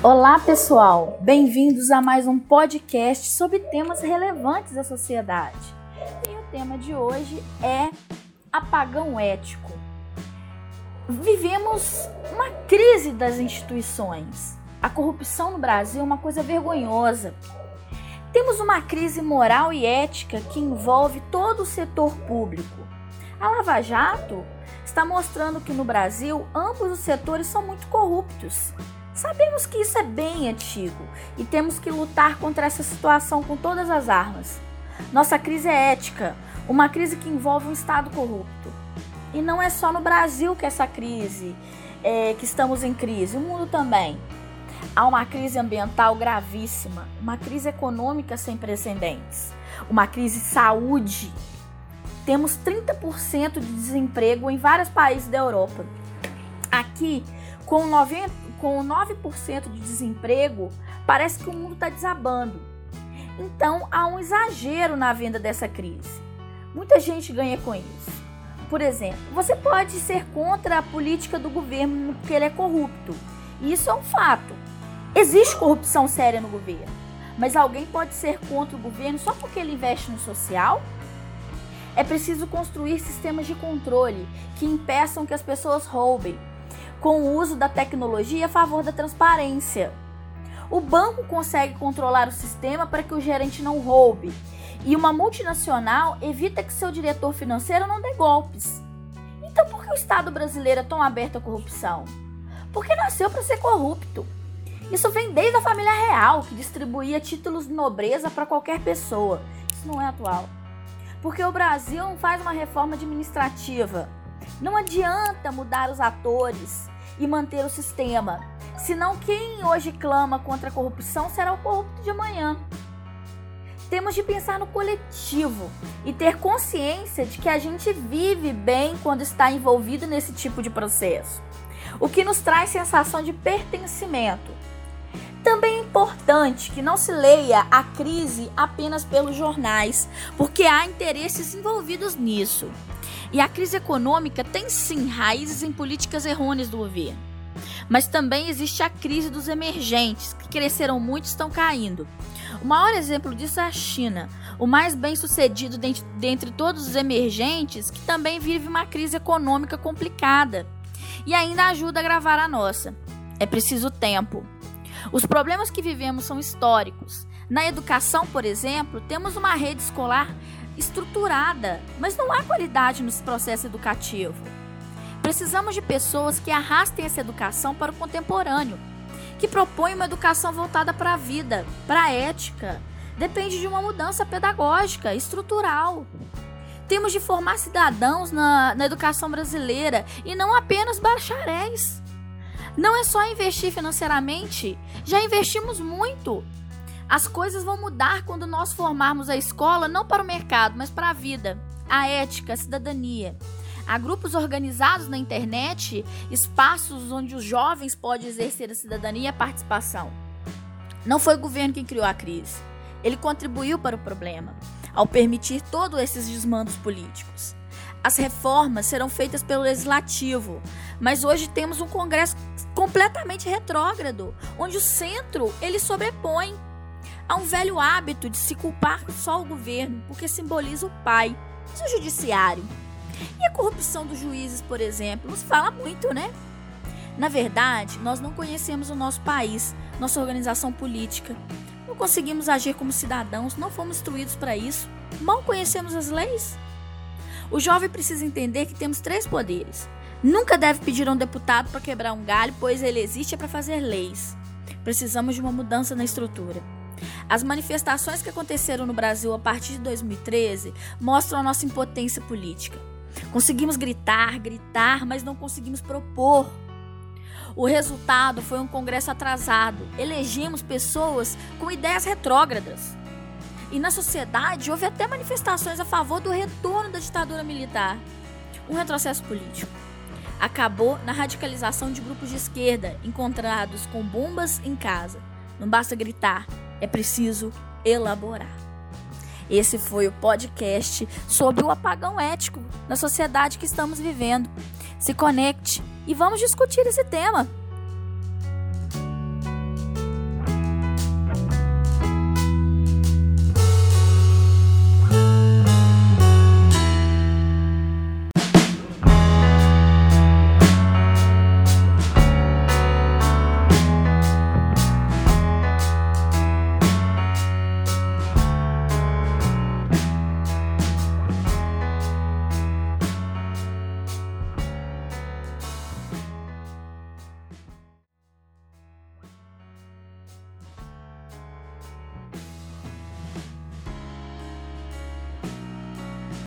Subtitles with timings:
[0.00, 1.18] Olá, pessoal!
[1.20, 5.74] Bem-vindos a mais um podcast sobre temas relevantes da sociedade.
[6.30, 7.90] E o tema de hoje é
[8.52, 9.72] apagão ético.
[11.08, 14.56] Vivemos uma crise das instituições.
[14.80, 17.34] A corrupção no Brasil é uma coisa vergonhosa.
[18.32, 22.86] Temos uma crise moral e ética que envolve todo o setor público.
[23.40, 24.44] A Lava Jato
[24.84, 28.72] está mostrando que no Brasil ambos os setores são muito corruptos.
[29.18, 31.04] Sabemos que isso é bem antigo
[31.36, 34.60] e temos que lutar contra essa situação com todas as armas.
[35.12, 36.36] Nossa crise é ética,
[36.68, 38.72] uma crise que envolve um Estado corrupto.
[39.34, 41.52] E não é só no Brasil que essa crise,
[42.04, 44.16] é, que estamos em crise, o mundo também.
[44.94, 49.52] Há uma crise ambiental gravíssima, uma crise econômica sem precedentes,
[49.90, 51.32] uma crise de saúde.
[52.24, 55.84] Temos 30% de desemprego em vários países da Europa.
[56.70, 57.24] Aqui,
[57.66, 60.70] com 90 com 9% de desemprego,
[61.06, 62.60] parece que o mundo está desabando.
[63.38, 66.20] Então há um exagero na venda dessa crise.
[66.74, 68.18] Muita gente ganha com isso.
[68.68, 73.14] Por exemplo, você pode ser contra a política do governo porque ele é corrupto.
[73.62, 74.54] Isso é um fato.
[75.14, 76.92] Existe corrupção séria no governo.
[77.38, 80.82] Mas alguém pode ser contra o governo só porque ele investe no social?
[81.96, 86.38] É preciso construir sistemas de controle que impeçam que as pessoas roubem,
[87.00, 89.92] com o uso da tecnologia a favor da transparência.
[90.70, 94.32] O banco consegue controlar o sistema para que o gerente não roube,
[94.84, 98.82] e uma multinacional evita que seu diretor financeiro não dê golpes.
[99.42, 102.04] Então, por que o Estado brasileiro é tão aberto à corrupção?
[102.72, 104.26] Porque nasceu para ser corrupto.
[104.92, 109.40] Isso vem desde a família real, que distribuía títulos de nobreza para qualquer pessoa.
[109.72, 110.48] Isso não é atual.
[111.20, 114.08] Porque o Brasil não faz uma reforma administrativa.
[114.60, 116.88] Não adianta mudar os atores
[117.18, 118.40] e manter o sistema,
[118.76, 122.56] senão quem hoje clama contra a corrupção será o corrupto de amanhã.
[123.90, 125.70] Temos de pensar no coletivo
[126.04, 130.68] e ter consciência de que a gente vive bem quando está envolvido nesse tipo de
[130.68, 131.42] processo,
[131.98, 134.57] o que nos traz sensação de pertencimento.
[135.48, 141.54] Também é importante que não se leia a crise apenas pelos jornais, porque há interesses
[141.54, 142.70] envolvidos nisso.
[143.32, 147.18] E a crise econômica tem sim raízes em políticas errôneas do governo.
[147.88, 152.06] Mas também existe a crise dos emergentes, que cresceram muito e estão caindo.
[152.60, 156.94] O maior exemplo disso é a China, o mais bem sucedido dentre, dentre todos os
[156.94, 160.66] emergentes, que também vive uma crise econômica complicada
[161.24, 162.94] e ainda ajuda a gravar a nossa.
[163.40, 164.44] É preciso tempo.
[165.10, 167.26] Os problemas que vivemos são históricos.
[167.48, 170.34] Na educação, por exemplo, temos uma rede escolar
[170.76, 174.34] estruturada, mas não há qualidade no processo educativo.
[175.22, 178.78] Precisamos de pessoas que arrastem essa educação para o contemporâneo,
[179.38, 182.80] que propõem uma educação voltada para a vida, para a ética.
[183.16, 186.06] Depende de uma mudança pedagógica, estrutural.
[186.86, 192.00] Temos de formar cidadãos na, na educação brasileira e não apenas bacharéis.
[192.78, 196.44] Não é só investir financeiramente, já investimos muito.
[197.08, 201.10] As coisas vão mudar quando nós formarmos a escola não para o mercado, mas para
[201.10, 201.58] a vida,
[201.90, 203.36] a ética, a cidadania.
[203.84, 209.32] Há grupos organizados na internet, espaços onde os jovens podem exercer a cidadania e a
[209.32, 210.12] participação.
[211.04, 212.62] Não foi o governo quem criou a crise.
[213.02, 214.54] Ele contribuiu para o problema,
[214.94, 217.56] ao permitir todos esses desmandos políticos.
[218.02, 220.62] As reformas serão feitas pelo legislativo,
[221.00, 222.36] mas hoje temos um Congresso
[222.74, 226.54] completamente retrógrado, onde o centro ele sobrepõe
[227.28, 231.36] Há um velho hábito de se culpar só o governo, porque simboliza o pai,
[231.68, 232.64] mas o judiciário.
[233.38, 236.32] E a corrupção dos juízes, por exemplo, nos fala muito, né?
[237.18, 241.36] Na verdade, nós não conhecemos o nosso país, nossa organização política.
[241.86, 244.88] Não conseguimos agir como cidadãos, não fomos instruídos para isso.
[245.20, 246.56] Mal conhecemos as leis.
[247.50, 249.86] O jovem precisa entender que temos três poderes.
[250.22, 253.80] Nunca deve pedir a um deputado para quebrar um galho, pois ele existe para fazer
[253.80, 254.36] leis.
[254.82, 256.60] Precisamos de uma mudança na estrutura.
[257.28, 262.78] As manifestações que aconteceram no Brasil a partir de 2013 mostram a nossa impotência política.
[263.32, 266.50] Conseguimos gritar, gritar, mas não conseguimos propor.
[267.54, 269.88] O resultado foi um congresso atrasado.
[269.96, 272.96] Elegemos pessoas com ideias retrógradas.
[273.70, 277.96] E na sociedade houve até manifestações a favor do retorno da ditadura militar.
[278.68, 279.87] Um retrocesso político.
[280.40, 285.20] Acabou na radicalização de grupos de esquerda encontrados com bombas em casa.
[285.58, 286.46] Não basta gritar,
[286.80, 287.52] é preciso
[287.84, 288.56] elaborar.
[289.50, 294.48] Esse foi o podcast sobre o apagão ético na sociedade que estamos vivendo.
[294.98, 297.48] Se conecte e vamos discutir esse tema.